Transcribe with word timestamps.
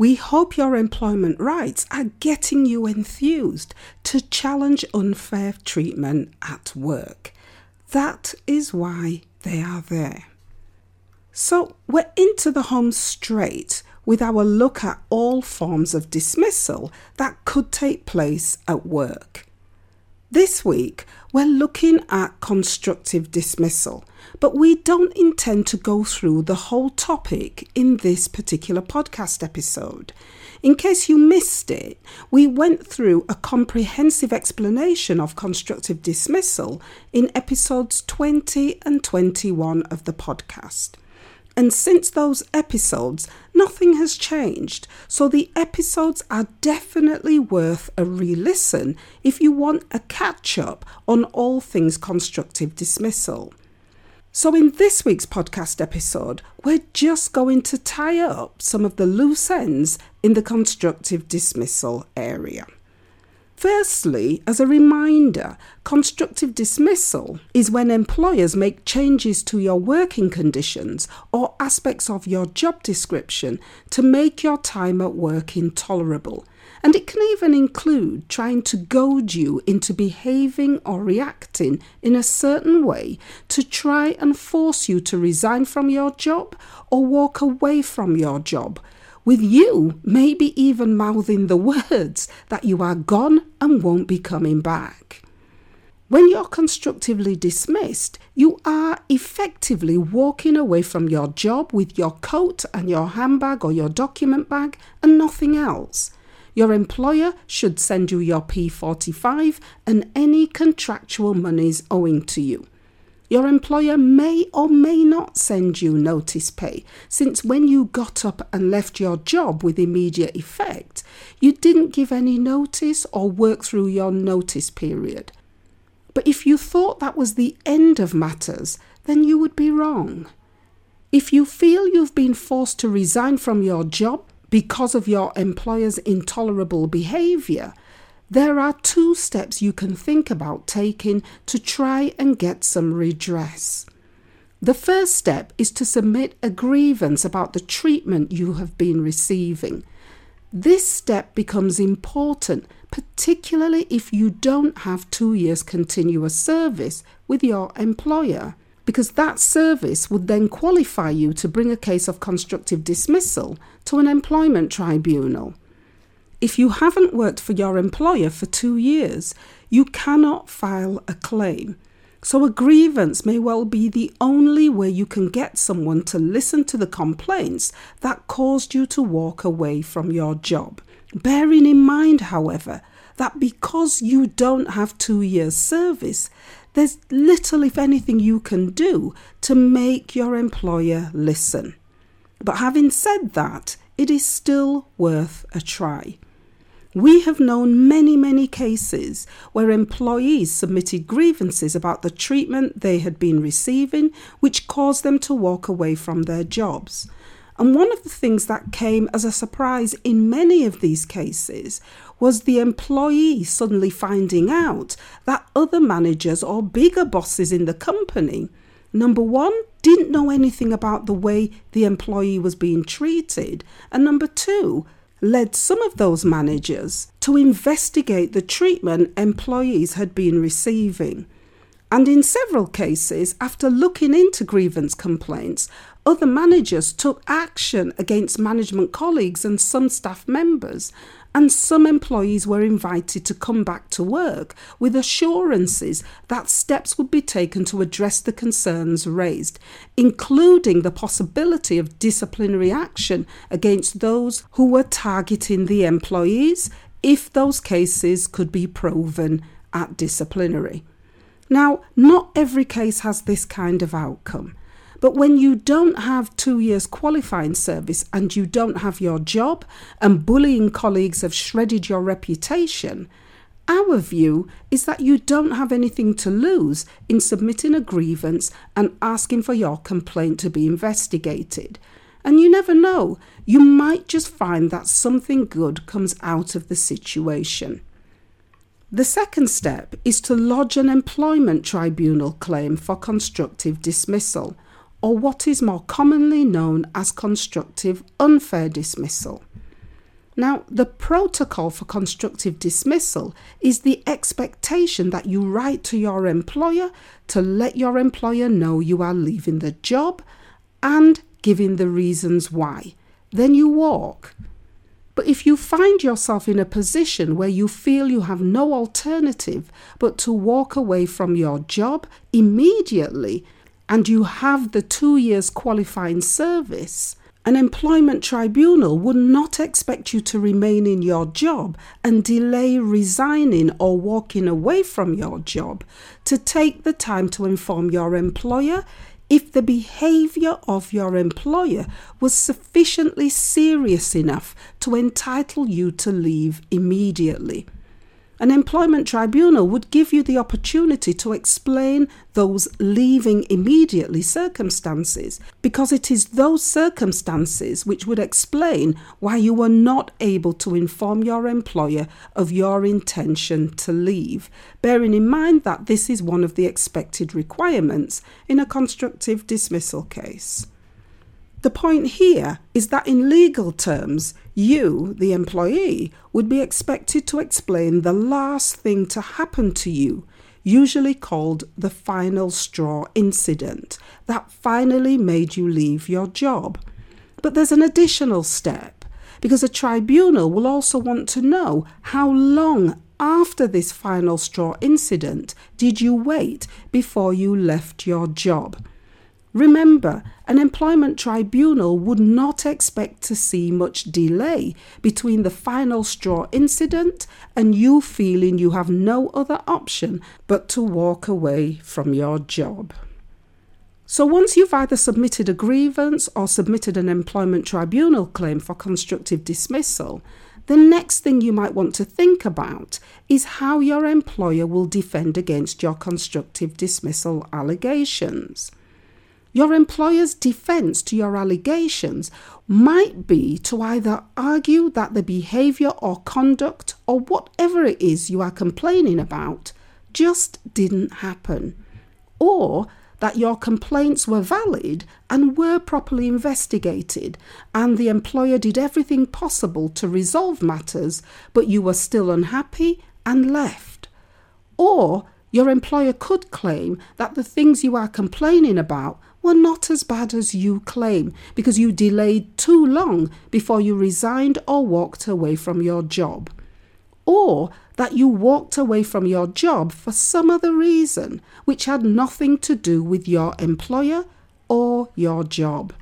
We 0.00 0.14
hope 0.14 0.56
your 0.56 0.76
employment 0.76 1.38
rights 1.38 1.84
are 1.90 2.04
getting 2.20 2.64
you 2.64 2.86
enthused 2.86 3.74
to 4.04 4.22
challenge 4.22 4.82
unfair 4.94 5.52
treatment 5.62 6.32
at 6.40 6.74
work. 6.74 7.34
That 7.90 8.32
is 8.46 8.72
why 8.72 9.20
they 9.42 9.60
are 9.62 9.82
there. 9.82 10.24
So, 11.32 11.76
we're 11.86 12.10
into 12.16 12.50
the 12.50 12.72
home 12.72 12.92
straight 12.92 13.82
with 14.06 14.22
our 14.22 14.42
look 14.42 14.82
at 14.82 15.02
all 15.10 15.42
forms 15.42 15.92
of 15.92 16.08
dismissal 16.08 16.90
that 17.18 17.44
could 17.44 17.70
take 17.70 18.06
place 18.06 18.56
at 18.66 18.86
work. 18.86 19.49
This 20.32 20.64
week, 20.64 21.06
we're 21.32 21.44
looking 21.44 22.04
at 22.08 22.38
constructive 22.38 23.32
dismissal, 23.32 24.04
but 24.38 24.54
we 24.54 24.76
don't 24.76 25.12
intend 25.16 25.66
to 25.66 25.76
go 25.76 26.04
through 26.04 26.42
the 26.42 26.54
whole 26.54 26.90
topic 26.90 27.68
in 27.74 27.96
this 27.96 28.28
particular 28.28 28.80
podcast 28.80 29.42
episode. 29.42 30.12
In 30.62 30.76
case 30.76 31.08
you 31.08 31.18
missed 31.18 31.68
it, 31.72 32.00
we 32.30 32.46
went 32.46 32.86
through 32.86 33.26
a 33.28 33.34
comprehensive 33.34 34.32
explanation 34.32 35.18
of 35.18 35.34
constructive 35.34 36.00
dismissal 36.00 36.80
in 37.12 37.32
episodes 37.34 38.00
20 38.02 38.80
and 38.82 39.02
21 39.02 39.82
of 39.82 40.04
the 40.04 40.12
podcast. 40.12 40.90
And 41.60 41.74
since 41.74 42.08
those 42.08 42.42
episodes, 42.54 43.28
nothing 43.52 43.98
has 43.98 44.16
changed. 44.16 44.88
So 45.08 45.28
the 45.28 45.50
episodes 45.54 46.24
are 46.30 46.48
definitely 46.62 47.38
worth 47.38 47.90
a 47.98 48.04
re 48.06 48.34
listen 48.34 48.96
if 49.22 49.42
you 49.42 49.52
want 49.52 49.84
a 49.90 49.98
catch 49.98 50.56
up 50.56 50.86
on 51.06 51.24
all 51.24 51.60
things 51.60 51.98
constructive 51.98 52.74
dismissal. 52.74 53.52
So, 54.32 54.54
in 54.54 54.70
this 54.70 55.04
week's 55.04 55.26
podcast 55.26 55.82
episode, 55.82 56.40
we're 56.64 56.86
just 56.94 57.34
going 57.34 57.60
to 57.64 57.76
tie 57.76 58.20
up 58.20 58.62
some 58.62 58.86
of 58.86 58.96
the 58.96 59.04
loose 59.04 59.50
ends 59.50 59.98
in 60.22 60.32
the 60.32 60.40
constructive 60.40 61.28
dismissal 61.28 62.06
area. 62.16 62.64
Firstly, 63.60 64.42
as 64.46 64.58
a 64.58 64.66
reminder, 64.66 65.58
constructive 65.84 66.54
dismissal 66.54 67.40
is 67.52 67.70
when 67.70 67.90
employers 67.90 68.56
make 68.56 68.86
changes 68.86 69.42
to 69.42 69.58
your 69.58 69.78
working 69.78 70.30
conditions 70.30 71.06
or 71.30 71.56
aspects 71.60 72.08
of 72.08 72.26
your 72.26 72.46
job 72.46 72.82
description 72.82 73.60
to 73.90 74.00
make 74.00 74.42
your 74.42 74.56
time 74.56 75.02
at 75.02 75.14
work 75.14 75.58
intolerable. 75.58 76.46
And 76.82 76.96
it 76.96 77.06
can 77.06 77.20
even 77.32 77.52
include 77.52 78.30
trying 78.30 78.62
to 78.62 78.78
goad 78.78 79.34
you 79.34 79.60
into 79.66 79.92
behaving 79.92 80.78
or 80.86 81.04
reacting 81.04 81.82
in 82.00 82.16
a 82.16 82.22
certain 82.22 82.86
way 82.86 83.18
to 83.48 83.62
try 83.62 84.16
and 84.18 84.38
force 84.38 84.88
you 84.88 85.00
to 85.00 85.18
resign 85.18 85.66
from 85.66 85.90
your 85.90 86.12
job 86.12 86.56
or 86.90 87.04
walk 87.04 87.42
away 87.42 87.82
from 87.82 88.16
your 88.16 88.38
job 88.38 88.80
with 89.24 89.40
you 89.40 90.00
maybe 90.02 90.60
even 90.60 90.96
mouthing 90.96 91.46
the 91.46 91.56
words 91.56 92.28
that 92.48 92.64
you 92.64 92.82
are 92.82 92.94
gone 92.94 93.42
and 93.60 93.82
won't 93.82 94.08
be 94.08 94.18
coming 94.18 94.60
back. 94.60 95.22
When 96.08 96.28
you're 96.28 96.46
constructively 96.46 97.36
dismissed, 97.36 98.18
you 98.34 98.58
are 98.64 98.98
effectively 99.08 99.96
walking 99.96 100.56
away 100.56 100.82
from 100.82 101.08
your 101.08 101.28
job 101.28 101.72
with 101.72 101.96
your 101.96 102.12
coat 102.20 102.64
and 102.74 102.90
your 102.90 103.10
handbag 103.10 103.64
or 103.64 103.70
your 103.70 103.88
document 103.88 104.48
bag 104.48 104.76
and 105.04 105.16
nothing 105.16 105.56
else. 105.56 106.10
Your 106.52 106.72
employer 106.72 107.34
should 107.46 107.78
send 107.78 108.10
you 108.10 108.18
your 108.18 108.42
P45 108.42 109.60
and 109.86 110.10
any 110.16 110.48
contractual 110.48 111.34
monies 111.34 111.84
owing 111.92 112.22
to 112.26 112.40
you. 112.40 112.66
Your 113.30 113.46
employer 113.46 113.96
may 113.96 114.46
or 114.52 114.68
may 114.68 115.04
not 115.04 115.38
send 115.38 115.80
you 115.80 115.96
notice 115.96 116.50
pay, 116.50 116.84
since 117.08 117.44
when 117.44 117.68
you 117.68 117.84
got 117.84 118.24
up 118.24 118.48
and 118.52 118.72
left 118.72 118.98
your 118.98 119.18
job 119.18 119.62
with 119.62 119.78
immediate 119.78 120.34
effect, 120.34 121.04
you 121.40 121.52
didn't 121.52 121.94
give 121.94 122.10
any 122.10 122.38
notice 122.38 123.06
or 123.12 123.30
work 123.30 123.64
through 123.64 123.86
your 123.86 124.10
notice 124.10 124.68
period. 124.68 125.30
But 126.12 126.26
if 126.26 126.44
you 126.44 126.58
thought 126.58 126.98
that 126.98 127.16
was 127.16 127.34
the 127.36 127.56
end 127.64 128.00
of 128.00 128.12
matters, 128.12 128.80
then 129.04 129.22
you 129.22 129.38
would 129.38 129.54
be 129.54 129.70
wrong. 129.70 130.26
If 131.12 131.32
you 131.32 131.44
feel 131.44 131.86
you've 131.86 132.16
been 132.16 132.34
forced 132.34 132.80
to 132.80 132.88
resign 132.88 133.38
from 133.38 133.62
your 133.62 133.84
job 133.84 134.24
because 134.50 134.96
of 134.96 135.06
your 135.06 135.32
employer's 135.36 135.98
intolerable 135.98 136.88
behaviour, 136.88 137.74
there 138.30 138.60
are 138.60 138.74
two 138.74 139.14
steps 139.16 139.60
you 139.60 139.72
can 139.72 139.96
think 139.96 140.30
about 140.30 140.68
taking 140.68 141.20
to 141.46 141.58
try 141.58 142.14
and 142.16 142.38
get 142.38 142.62
some 142.62 142.94
redress. 142.94 143.86
The 144.62 144.74
first 144.74 145.16
step 145.16 145.52
is 145.58 145.72
to 145.72 145.84
submit 145.84 146.36
a 146.40 146.48
grievance 146.48 147.24
about 147.24 147.54
the 147.54 147.60
treatment 147.60 148.30
you 148.30 148.54
have 148.54 148.78
been 148.78 149.00
receiving. 149.00 149.82
This 150.52 150.88
step 150.88 151.34
becomes 151.34 151.80
important, 151.80 152.66
particularly 152.92 153.86
if 153.90 154.12
you 154.12 154.30
don't 154.30 154.78
have 154.78 155.10
two 155.10 155.34
years 155.34 155.62
continuous 155.64 156.36
service 156.36 157.02
with 157.26 157.42
your 157.42 157.72
employer, 157.76 158.54
because 158.84 159.12
that 159.12 159.40
service 159.40 160.10
would 160.10 160.28
then 160.28 160.48
qualify 160.48 161.10
you 161.10 161.32
to 161.32 161.48
bring 161.48 161.72
a 161.72 161.76
case 161.76 162.06
of 162.06 162.20
constructive 162.20 162.84
dismissal 162.84 163.58
to 163.86 163.98
an 163.98 164.06
employment 164.06 164.70
tribunal. 164.70 165.54
If 166.40 166.58
you 166.58 166.70
haven't 166.70 167.12
worked 167.12 167.38
for 167.38 167.52
your 167.52 167.76
employer 167.76 168.30
for 168.30 168.46
two 168.46 168.78
years, 168.78 169.34
you 169.68 169.84
cannot 169.84 170.48
file 170.48 171.02
a 171.06 171.12
claim. 171.12 171.76
So, 172.22 172.44
a 172.44 172.50
grievance 172.50 173.26
may 173.26 173.38
well 173.38 173.66
be 173.66 173.90
the 173.90 174.10
only 174.22 174.68
way 174.70 174.88
you 174.88 175.04
can 175.04 175.28
get 175.28 175.58
someone 175.58 176.02
to 176.04 176.18
listen 176.18 176.64
to 176.64 176.78
the 176.78 176.86
complaints 176.86 177.72
that 178.00 178.26
caused 178.26 178.74
you 178.74 178.86
to 178.86 179.02
walk 179.02 179.44
away 179.44 179.82
from 179.82 180.10
your 180.10 180.34
job. 180.34 180.80
Bearing 181.14 181.66
in 181.66 181.80
mind, 181.80 182.22
however, 182.22 182.80
that 183.16 183.38
because 183.38 184.00
you 184.00 184.26
don't 184.26 184.70
have 184.70 184.96
two 184.96 185.20
years' 185.20 185.56
service, 185.56 186.30
there's 186.72 186.98
little, 187.10 187.62
if 187.62 187.76
anything, 187.76 188.18
you 188.18 188.40
can 188.40 188.70
do 188.70 189.14
to 189.42 189.54
make 189.54 190.16
your 190.16 190.36
employer 190.36 191.10
listen. 191.12 191.74
But 192.42 192.56
having 192.56 192.90
said 192.90 193.34
that, 193.34 193.76
it 193.98 194.10
is 194.10 194.24
still 194.24 194.88
worth 194.96 195.44
a 195.52 195.60
try. 195.60 196.16
We 196.94 197.20
have 197.20 197.38
known 197.38 197.86
many, 197.86 198.16
many 198.16 198.48
cases 198.48 199.26
where 199.52 199.70
employees 199.70 200.50
submitted 200.50 201.06
grievances 201.06 201.76
about 201.76 202.02
the 202.02 202.10
treatment 202.10 202.80
they 202.80 202.98
had 202.98 203.20
been 203.20 203.40
receiving, 203.40 204.10
which 204.40 204.66
caused 204.66 205.04
them 205.04 205.20
to 205.20 205.34
walk 205.34 205.68
away 205.68 205.94
from 205.94 206.22
their 206.22 206.42
jobs. 206.42 207.08
And 207.58 207.76
one 207.76 207.92
of 207.92 208.02
the 208.02 208.08
things 208.08 208.46
that 208.46 208.72
came 208.72 209.08
as 209.14 209.24
a 209.24 209.30
surprise 209.30 209.94
in 210.02 210.28
many 210.28 210.64
of 210.64 210.80
these 210.80 211.06
cases 211.06 211.80
was 212.18 212.42
the 212.42 212.58
employee 212.58 213.44
suddenly 213.44 213.90
finding 213.90 214.50
out 214.50 214.96
that 215.26 215.46
other 215.54 215.78
managers 215.78 216.42
or 216.42 216.60
bigger 216.60 217.04
bosses 217.04 217.52
in 217.52 217.66
the 217.66 217.74
company, 217.74 218.48
number 218.92 219.22
one, 219.22 219.52
didn't 219.82 220.10
know 220.10 220.30
anything 220.30 220.72
about 220.72 221.06
the 221.06 221.14
way 221.14 221.52
the 221.70 221.84
employee 221.84 222.38
was 222.38 222.56
being 222.56 222.82
treated, 222.82 223.62
and 223.92 224.04
number 224.04 224.26
two, 224.26 224.86
led 225.20 225.54
some 225.54 225.80
of 225.82 225.96
those 225.96 226.24
managers 226.24 227.12
to 227.20 227.36
investigate 227.36 228.32
the 228.32 228.42
treatment 228.42 229.12
employees 229.16 229.94
had 229.94 230.14
been 230.14 230.40
receiving. 230.40 231.26
And 231.92 232.06
in 232.06 232.22
several 232.22 232.66
cases, 232.66 233.34
after 233.40 233.68
looking 233.68 234.14
into 234.14 234.44
grievance 234.44 234.94
complaints, 234.94 235.68
other 236.06 236.26
managers 236.26 236.92
took 236.92 237.22
action 237.26 237.92
against 237.98 238.38
management 238.38 238.92
colleagues 238.92 239.44
and 239.44 239.60
some 239.60 239.88
staff 239.88 240.26
members 240.26 240.92
and 241.34 241.52
some 241.52 241.86
employees 241.86 242.46
were 242.46 242.62
invited 242.62 243.24
to 243.24 243.34
come 243.34 243.62
back 243.64 243.88
to 243.90 244.02
work 244.02 244.54
with 244.78 244.96
assurances 244.96 246.02
that 246.28 246.50
steps 246.50 246.98
would 246.98 247.10
be 247.10 247.22
taken 247.22 247.64
to 247.66 247.82
address 247.82 248.20
the 248.20 248.32
concerns 248.32 249.06
raised, 249.06 249.58
including 249.96 250.82
the 250.82 250.90
possibility 250.90 251.78
of 251.78 251.98
disciplinary 251.98 252.72
action 252.72 253.26
against 253.50 254.00
those 254.00 254.44
who 254.52 254.66
were 254.66 254.82
targeting 254.82 255.66
the 255.66 255.84
employees 255.84 256.70
if 257.02 257.32
those 257.32 257.60
cases 257.60 258.26
could 258.26 258.50
be 258.50 258.66
proven 258.66 259.42
at 259.72 259.96
disciplinary. 259.96 260.84
Now, 261.48 261.80
not 261.96 262.30
every 262.36 262.64
case 262.64 263.00
has 263.00 263.22
this 263.22 263.44
kind 263.44 263.82
of 263.82 263.94
outcome. 263.94 264.56
But 265.00 265.14
when 265.14 265.38
you 265.38 265.56
don't 265.56 265.98
have 266.00 266.36
two 266.36 266.60
years 266.60 266.86
qualifying 266.86 267.54
service 267.54 268.04
and 268.12 268.34
you 268.36 268.44
don't 268.44 268.78
have 268.78 269.00
your 269.00 269.18
job, 269.18 269.64
and 270.00 270.26
bullying 270.26 270.70
colleagues 270.70 271.22
have 271.22 271.34
shredded 271.34 271.88
your 271.88 272.02
reputation, 272.02 273.08
our 273.66 273.98
view 273.98 274.48
is 274.70 274.84
that 274.84 275.00
you 275.00 275.16
don't 275.16 275.52
have 275.52 275.72
anything 275.72 276.14
to 276.14 276.30
lose 276.30 276.84
in 277.08 277.20
submitting 277.20 277.74
a 277.74 277.80
grievance 277.80 278.50
and 278.76 278.96
asking 279.00 279.42
for 279.42 279.54
your 279.54 279.78
complaint 279.78 280.40
to 280.40 280.50
be 280.50 280.66
investigated. 280.66 281.78
And 282.24 282.40
you 282.40 282.50
never 282.50 282.74
know, 282.74 283.18
you 283.46 283.60
might 283.60 284.06
just 284.08 284.28
find 284.28 284.70
that 284.70 284.86
something 284.86 285.46
good 285.46 285.86
comes 285.86 286.14
out 286.20 286.54
of 286.54 286.68
the 286.68 286.76
situation. 286.76 287.80
The 288.92 289.04
second 289.04 289.48
step 289.48 289.94
is 290.04 290.20
to 290.22 290.34
lodge 290.34 290.76
an 290.76 290.88
employment 290.88 291.64
tribunal 291.64 292.32
claim 292.32 292.76
for 292.76 292.96
constructive 292.96 293.80
dismissal, 293.80 294.56
or 295.02 295.16
what 295.16 295.46
is 295.46 295.62
more 295.62 295.82
commonly 295.86 296.44
known 296.44 296.86
as 296.94 297.12
constructive 297.12 298.02
unfair 298.18 298.68
dismissal. 298.68 299.42
Now, 300.36 300.64
the 300.70 300.86
protocol 300.86 301.70
for 301.70 301.84
constructive 301.84 302.58
dismissal 302.58 303.34
is 303.60 303.80
the 303.80 304.02
expectation 304.06 305.10
that 305.10 305.26
you 305.26 305.42
write 305.42 305.84
to 305.84 305.98
your 305.98 306.26
employer 306.26 306.90
to 307.28 307.42
let 307.42 307.76
your 307.76 307.98
employer 307.98 308.48
know 308.48 308.80
you 308.80 309.02
are 309.02 309.14
leaving 309.14 309.58
the 309.58 309.72
job 309.72 310.22
and 310.82 311.20
giving 311.42 311.76
the 311.76 311.88
reasons 311.88 312.50
why. 312.50 312.94
Then 313.32 313.54
you 313.54 313.68
walk. 313.68 314.34
But 315.14 315.26
if 315.26 315.44
you 315.44 315.56
find 315.56 316.02
yourself 316.02 316.48
in 316.48 316.58
a 316.58 316.64
position 316.64 317.36
where 317.36 317.48
you 317.48 317.68
feel 317.68 318.08
you 318.08 318.22
have 318.22 318.40
no 318.40 318.72
alternative 318.72 319.70
but 319.98 320.16
to 320.18 320.32
walk 320.32 320.76
away 320.76 321.04
from 321.04 321.36
your 321.36 321.58
job 321.58 322.06
immediately 322.32 323.44
and 323.90 324.08
you 324.08 324.22
have 324.22 324.70
the 324.70 324.80
two 324.80 325.16
years 325.16 325.50
qualifying 325.50 326.20
service, 326.20 327.16
an 327.44 327.56
employment 327.56 328.22
tribunal 328.22 328.96
would 328.96 329.16
not 329.16 329.58
expect 329.58 330.14
you 330.14 330.20
to 330.20 330.38
remain 330.38 330.86
in 330.86 331.02
your 331.02 331.26
job 331.26 331.76
and 332.04 332.22
delay 332.22 332.78
resigning 332.78 333.72
or 333.80 333.98
walking 333.98 334.46
away 334.46 334.84
from 334.84 335.14
your 335.14 335.40
job 335.40 335.82
to 336.24 336.38
take 336.38 336.84
the 336.84 336.92
time 336.92 337.28
to 337.28 337.44
inform 337.44 337.90
your 337.90 338.14
employer 338.14 338.84
if 339.28 339.50
the 339.50 339.62
behaviour 339.62 340.58
of 340.68 340.92
your 340.92 341.16
employer 341.16 341.86
was 342.20 342.32
sufficiently 342.32 343.28
serious 343.28 344.14
enough 344.14 344.54
to 344.78 344.94
entitle 344.94 345.68
you 345.68 345.90
to 345.90 346.12
leave 346.12 346.60
immediately. 346.70 347.66
An 348.40 348.50
employment 348.50 349.06
tribunal 349.06 349.68
would 349.68 349.90
give 349.90 350.14
you 350.14 350.22
the 350.22 350.38
opportunity 350.38 351.12
to 351.12 351.34
explain 351.34 352.08
those 352.32 352.68
leaving 352.78 353.44
immediately 353.50 354.22
circumstances 354.22 355.38
because 355.60 355.92
it 355.92 356.10
is 356.10 356.24
those 356.24 356.62
circumstances 356.62 357.84
which 357.84 358.06
would 358.06 358.18
explain 358.18 358.96
why 359.18 359.36
you 359.36 359.52
were 359.52 359.68
not 359.68 360.10
able 360.20 360.54
to 360.54 360.74
inform 360.74 361.22
your 361.22 361.46
employer 361.46 362.08
of 362.34 362.50
your 362.50 362.86
intention 362.86 363.76
to 363.76 363.92
leave, 363.92 364.48
bearing 364.80 365.12
in 365.12 365.28
mind 365.28 365.64
that 365.64 365.84
this 365.84 366.08
is 366.08 366.22
one 366.22 366.42
of 366.42 366.54
the 366.54 366.64
expected 366.64 367.34
requirements 367.34 368.22
in 368.48 368.58
a 368.58 368.64
constructive 368.64 369.46
dismissal 369.46 370.04
case. 370.04 370.66
The 371.62 371.70
point 371.70 372.06
here 372.06 372.58
is 372.72 372.88
that 372.88 373.06
in 373.06 373.28
legal 373.28 373.70
terms, 373.70 374.32
you, 374.54 375.14
the 375.18 375.32
employee, 375.32 376.12
would 376.32 376.48
be 376.48 376.60
expected 376.62 377.26
to 377.26 377.38
explain 377.38 378.00
the 378.00 378.14
last 378.14 378.76
thing 378.76 379.06
to 379.08 379.20
happen 379.20 379.74
to 379.74 379.90
you, 379.90 380.26
usually 380.62 381.14
called 381.14 381.64
the 381.76 381.90
final 381.90 382.50
straw 382.50 383.04
incident, 383.14 383.98
that 384.26 384.50
finally 384.50 385.18
made 385.18 385.56
you 385.56 385.68
leave 385.68 386.08
your 386.08 386.28
job. 386.28 386.78
But 387.42 387.54
there's 387.54 387.72
an 387.72 387.82
additional 387.82 388.42
step, 388.42 389.04
because 389.42 389.62
a 389.62 389.68
tribunal 389.68 390.50
will 390.50 390.66
also 390.66 390.98
want 390.98 391.28
to 391.30 391.42
know 391.42 391.86
how 392.02 392.30
long 392.30 393.02
after 393.18 393.66
this 393.66 393.92
final 393.92 394.38
straw 394.38 394.74
incident 394.80 395.54
did 395.76 396.00
you 396.00 396.14
wait 396.14 396.66
before 396.90 397.34
you 397.34 397.54
left 397.54 398.06
your 398.06 398.26
job. 398.26 398.82
Remember, 399.52 400.22
an 400.46 400.60
employment 400.60 401.18
tribunal 401.18 401.98
would 401.98 402.20
not 402.20 402.64
expect 402.64 403.22
to 403.22 403.34
see 403.34 403.72
much 403.72 404.04
delay 404.04 404.76
between 405.02 405.42
the 405.42 405.50
final 405.50 406.04
straw 406.04 406.46
incident 406.52 407.26
and 407.56 407.74
you 407.74 408.00
feeling 408.00 408.58
you 408.58 408.70
have 408.70 408.88
no 408.88 409.28
other 409.30 409.60
option 409.66 410.20
but 410.46 410.68
to 410.68 410.82
walk 410.82 411.26
away 411.26 411.74
from 411.82 412.14
your 412.14 412.38
job. 412.38 412.92
So, 414.06 414.24
once 414.24 414.56
you've 414.56 414.74
either 414.74 414.96
submitted 414.96 415.48
a 415.48 415.54
grievance 415.54 416.28
or 416.36 416.46
submitted 416.46 416.96
an 416.96 417.08
employment 417.08 417.66
tribunal 417.66 418.26
claim 418.26 418.60
for 418.60 418.74
constructive 418.74 419.44
dismissal, 419.44 420.22
the 420.66 420.76
next 420.76 421.20
thing 421.20 421.40
you 421.40 421.52
might 421.52 421.74
want 421.74 421.96
to 421.96 422.04
think 422.04 422.44
about 422.44 423.00
is 423.28 423.58
how 423.58 423.80
your 423.80 424.06
employer 424.06 424.66
will 424.66 424.86
defend 424.86 425.36
against 425.36 425.82
your 425.82 425.94
constructive 425.94 426.76
dismissal 426.76 427.48
allegations. 427.52 428.70
Your 429.52 429.72
employer's 429.74 430.34
defense 430.34 431.02
to 431.02 431.16
your 431.16 431.36
allegations 431.36 432.30
might 432.68 433.26
be 433.26 433.58
to 433.58 433.82
either 433.82 434.22
argue 434.36 434.90
that 434.90 435.14
the 435.14 435.22
behavior 435.22 435.90
or 435.98 436.22
conduct 436.22 436.94
or 437.06 437.20
whatever 437.20 437.84
it 437.84 438.00
is 438.00 438.30
you 438.30 438.40
are 438.40 438.52
complaining 438.52 439.18
about 439.18 439.72
just 440.12 440.58
didn't 440.72 441.14
happen, 441.14 441.76
or 442.38 442.86
that 443.18 443.36
your 443.36 443.56
complaints 443.56 444.26
were 444.26 444.40
valid 444.40 445.04
and 445.28 445.56
were 445.56 445.78
properly 445.78 446.26
investigated, 446.26 447.36
and 447.74 447.98
the 447.98 448.08
employer 448.08 448.56
did 448.56 448.78
everything 448.78 449.26
possible 449.26 449.88
to 449.88 450.08
resolve 450.08 450.62
matters, 450.62 451.22
but 451.52 451.68
you 451.68 451.82
were 451.82 451.94
still 451.94 452.30
unhappy 452.30 453.02
and 453.26 453.50
left. 453.50 454.08
Or 454.76 455.26
your 455.50 455.68
employer 455.68 456.12
could 456.12 456.50
claim 456.50 456.98
that 457.16 457.34
the 457.34 457.44
things 457.44 457.84
you 457.84 457.94
are 457.96 458.08
complaining 458.08 458.78
about 458.78 459.20
were 459.42 459.54
not 459.54 459.90
as 459.90 460.02
bad 460.02 460.34
as 460.34 460.54
you 460.54 460.80
claim 460.80 461.32
because 461.54 461.78
you 461.78 461.92
delayed 461.92 462.56
too 462.56 462.84
long 462.84 463.30
before 463.50 463.80
you 463.80 463.94
resigned 463.94 464.58
or 464.66 464.86
walked 464.86 465.26
away 465.26 465.56
from 465.56 465.82
your 465.82 466.02
job. 466.02 466.50
Or 467.26 467.70
that 467.96 468.12
you 468.12 468.28
walked 468.28 468.76
away 468.78 469.02
from 469.02 469.26
your 469.26 469.46
job 469.46 469.92
for 469.92 470.12
some 470.12 470.50
other 470.50 470.72
reason 470.72 471.40
which 471.64 471.84
had 471.84 472.02
nothing 472.02 472.58
to 472.58 472.74
do 472.74 473.02
with 473.02 473.28
your 473.28 473.54
employer 473.58 474.24
or 474.68 475.08
your 475.14 475.44
job. 475.44 475.92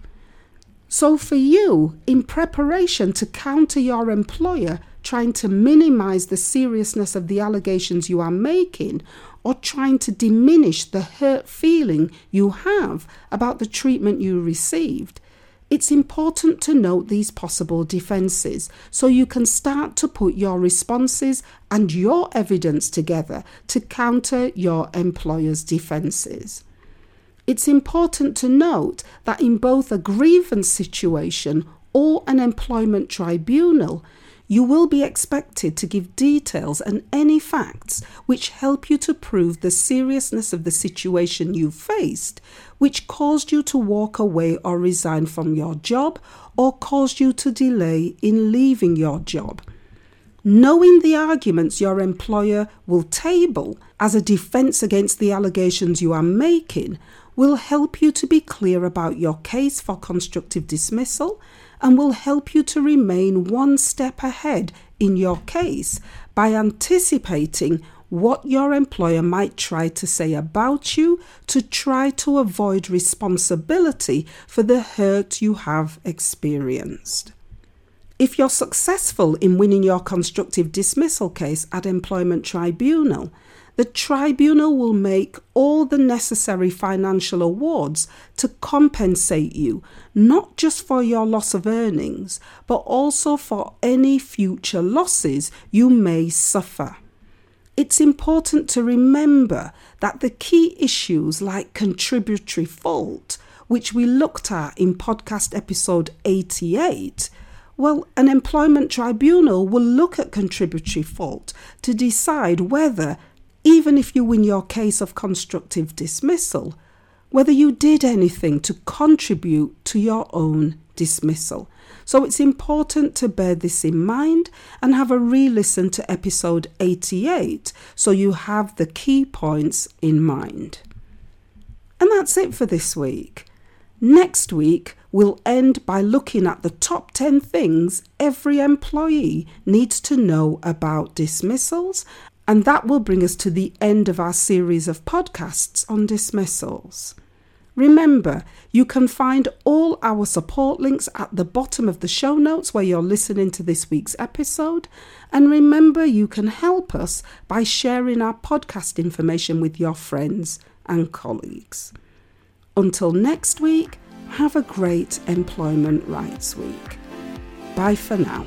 So, 0.89 1.19
for 1.19 1.35
you, 1.35 1.99
in 2.07 2.23
preparation 2.23 3.13
to 3.15 3.27
counter 3.27 3.79
your 3.81 4.11
employer 4.11 4.81
trying 5.03 5.33
to 5.33 5.49
minimize 5.49 6.27
the 6.27 6.37
seriousness 6.37 7.15
of 7.15 7.29
the 7.29 7.41
allegations 7.41 8.09
you 8.09 8.21
are 8.21 8.31
making 8.31 9.03
or 9.49 9.55
trying 9.55 9.99
to 9.99 10.13
diminish 10.13 10.85
the 10.85 11.01
hurt 11.01 11.49
feeling 11.49 12.11
you 12.31 12.51
have 12.51 13.09
about 13.33 13.59
the 13.59 13.65
treatment 13.65 14.21
you 14.21 14.39
received, 14.39 15.23
it's 15.71 15.91
important 15.91 16.61
to 16.61 16.75
note 16.75 17.09
these 17.09 17.31
possible 17.31 17.83
defences 17.83 18.69
so 18.91 19.07
you 19.07 19.25
can 19.25 19.47
start 19.47 19.97
to 19.97 20.07
put 20.07 20.35
your 20.35 20.61
responses 20.61 21.43
and 21.71 21.95
your 21.95 22.29
evidence 22.33 22.91
together 22.91 23.43
to 23.69 23.81
counter 23.81 24.49
your 24.49 24.91
employer's 24.93 25.65
defences. 25.65 26.63
It's 27.47 27.67
important 27.67 28.37
to 28.39 28.51
note 28.51 29.03
that 29.25 29.41
in 29.41 29.57
both 29.57 29.91
a 29.91 29.97
grievance 29.97 30.69
situation 30.69 31.67
or 31.95 32.23
an 32.27 32.39
employment 32.39 33.09
tribunal, 33.09 34.05
you 34.49 34.63
will 34.63 34.87
be 34.87 35.05
expected 35.05 35.77
to 35.77 35.87
give 35.87 36.17
details 36.17 36.81
and 36.81 37.07
any 37.13 37.39
facts 37.39 38.03
which 38.25 38.49
help 38.49 38.89
you 38.89 38.97
to 38.97 39.13
prove 39.13 39.61
the 39.61 39.71
seriousness 39.71 40.55
of 40.55 40.65
the 40.65 40.71
situation 40.71 41.53
you 41.53 41.71
faced, 41.71 42.41
which 42.79 43.07
caused 43.07 43.53
you 43.53 43.63
to 43.63 43.77
walk 43.77 44.19
away 44.19 44.57
or 44.65 44.79
resign 44.79 45.27
from 45.27 45.55
your 45.55 45.75
job 45.77 46.19
or 46.57 46.73
caused 46.73 47.21
you 47.21 47.33
to 47.35 47.53
delay 47.53 48.17
in 48.23 48.51
leaving 48.51 48.97
your 48.97 49.21
job. 49.21 49.61
Knowing 50.43 51.01
the 51.01 51.15
arguments 51.15 51.79
your 51.79 52.01
employer 52.01 52.69
will 52.87 53.03
table 53.03 53.79
as 54.01 54.15
a 54.15 54.23
defense 54.23 54.83
against 54.83 55.19
the 55.19 55.31
allegations 55.31 56.01
you 56.01 56.13
are 56.13 56.23
making 56.23 56.99
will 57.37 57.57
help 57.57 58.01
you 58.01 58.11
to 58.11 58.27
be 58.27 58.41
clear 58.41 58.85
about 58.85 59.19
your 59.19 59.39
case 59.43 59.79
for 59.79 59.99
constructive 59.99 60.67
dismissal 60.67 61.39
and 61.81 61.97
will 61.97 62.13
help 62.13 62.55
you 62.55 62.63
to 62.63 62.81
remain 62.83 63.45
one 63.45 63.79
step 63.79 64.23
ahead 64.23 64.73
in 64.99 65.17
your 65.17 65.39
case 65.47 66.01
by 66.35 66.55
anticipating 66.55 67.83
what 68.09 68.45
your 68.45 68.73
employer 68.73 69.23
might 69.23 69.57
try 69.57 69.89
to 69.89 70.07
say 70.07 70.33
about 70.33 70.97
you 70.97 71.21
to 71.47 71.61
try 71.61 72.11
to 72.11 72.39
avoid 72.39 72.89
responsibility 72.89 74.27
for 74.47 74.63
the 74.63 74.81
hurt 74.81 75.43
you 75.43 75.55
have 75.55 76.01
experienced. 76.05 77.33
If 78.19 78.39
you're 78.39 78.49
successful 78.49 79.37
in 79.37 79.59
winning 79.59 79.83
your 79.83 80.01
constructive 80.01 80.73
dismissal 80.73 81.31
case 81.31 81.67
at 81.71 81.87
employment 81.87 82.45
tribunal, 82.45 83.31
the 83.79 83.85
tribunal 83.85 84.77
will 84.77 84.93
make 84.93 85.37
all 85.55 85.85
the 85.85 85.97
necessary 85.97 86.69
financial 86.69 87.41
awards 87.43 88.09
to 88.37 88.49
compensate 88.49 89.55
you, 89.55 89.85
not 90.17 90.57
just 90.57 90.85
for 90.85 91.01
your 91.01 91.25
loss 91.25 91.55
of 91.55 91.65
earnings, 91.65 92.41
but 92.67 92.79
also 92.79 93.37
for 93.37 93.75
any 93.81 94.19
future 94.19 94.83
losses 94.83 95.53
you 95.71 95.89
may 95.89 96.29
suffer. 96.29 96.97
It's 97.77 98.01
important 98.01 98.69
to 98.71 98.83
remember 98.83 99.73
that 100.01 100.19
the 100.19 100.31
key 100.31 100.75
issues 100.81 101.41
like 101.41 101.73
contributory 101.73 102.65
fault, 102.65 103.39
which 103.69 103.95
we 103.95 104.07
looked 104.07 104.51
at 104.51 104.77
in 104.77 104.97
podcast 104.97 105.57
episode 105.57 106.11
88, 106.25 107.31
well, 107.77 108.09
an 108.17 108.29
employment 108.29 108.91
tribunal 108.91 109.69
will 109.69 109.85
look 109.85 110.19
at 110.19 110.33
contributory 110.33 111.05
fault 111.05 111.53
to 111.83 111.95
decide 111.95 112.59
whether 112.73 113.17
even 113.69 113.99
if 113.99 114.17
you 114.17 114.25
win 114.25 114.43
your 114.43 114.63
case 114.63 115.03
of 115.03 115.15
constructive 115.15 115.95
dismissal, 115.95 116.75
whether 117.29 117.53
you 117.53 117.71
did 117.71 118.03
anything 118.03 118.61
to 118.61 118.73
contribute 118.87 119.77
to 119.85 119.99
your 119.99 120.27
own 120.33 120.79
dismissal. 120.97 121.69
So 122.07 122.25
it's 122.25 122.41
important 122.41 123.15
to 123.17 123.29
bear 123.29 123.55
this 123.55 123.85
in 123.85 124.03
mind 124.03 124.49
and 124.81 124.95
have 124.95 125.11
a 125.11 125.19
re 125.19 125.51
listen 125.51 125.91
to 125.91 126.11
episode 126.11 126.69
88 126.81 127.75
so 127.95 128.11
you 128.11 128.33
have 128.33 128.75
the 128.77 128.87
key 128.87 129.27
points 129.27 129.87
in 130.01 130.23
mind. 130.23 130.79
And 132.01 132.11
that's 132.13 132.39
it 132.39 132.55
for 132.55 132.65
this 132.65 132.97
week. 132.97 133.45
Next 134.01 134.51
week, 134.51 134.97
we'll 135.13 135.41
end 135.45 135.85
by 135.85 136.01
looking 136.01 136.47
at 136.47 136.63
the 136.63 136.71
top 136.71 137.11
10 137.11 137.41
things 137.41 138.03
every 138.19 138.61
employee 138.61 139.47
needs 139.67 140.01
to 140.03 140.17
know 140.17 140.59
about 140.63 141.15
dismissals 141.15 142.07
and 142.49 142.65
that 142.65 142.87
will 142.87 142.99
bring 142.99 143.23
us 143.23 143.37
to 143.37 143.51
the 143.51 143.75
end 143.79 144.09
of 144.09 144.19
our 144.19 144.33
series 144.33 144.89
of 144.89 145.05
podcasts 145.05 145.85
on 145.89 146.07
dismissals. 146.07 147.15
Remember, 147.77 148.43
you 148.73 148.85
can 148.85 149.07
find 149.07 149.47
all 149.65 149.99
our 150.03 150.27
support 150.27 150.81
links 150.81 151.09
at 151.15 151.29
the 151.31 151.45
bottom 151.45 151.89
of 151.89 152.01
the 152.01 152.09
show 152.09 152.37
notes 152.37 152.75
where 152.75 152.83
you're 152.83 153.03
listening 153.03 153.53
to 153.53 153.63
this 153.63 153.89
week's 153.91 154.17
episode. 154.19 154.89
And 155.31 155.49
remember, 155.51 156.05
you 156.05 156.27
can 156.27 156.49
help 156.49 156.95
us 156.95 157.23
by 157.47 157.63
sharing 157.63 158.21
our 158.21 158.35
podcast 158.35 158.99
information 158.99 159.61
with 159.61 159.79
your 159.79 159.95
friends 159.95 160.59
and 160.87 161.13
colleagues. 161.13 161.93
Until 162.77 163.13
next 163.13 163.61
week, 163.61 163.99
have 164.31 164.57
a 164.57 164.63
great 164.63 165.21
Employment 165.29 166.03
Rights 166.09 166.57
Week. 166.57 166.99
Bye 167.77 167.95
for 167.95 168.17
now. 168.17 168.45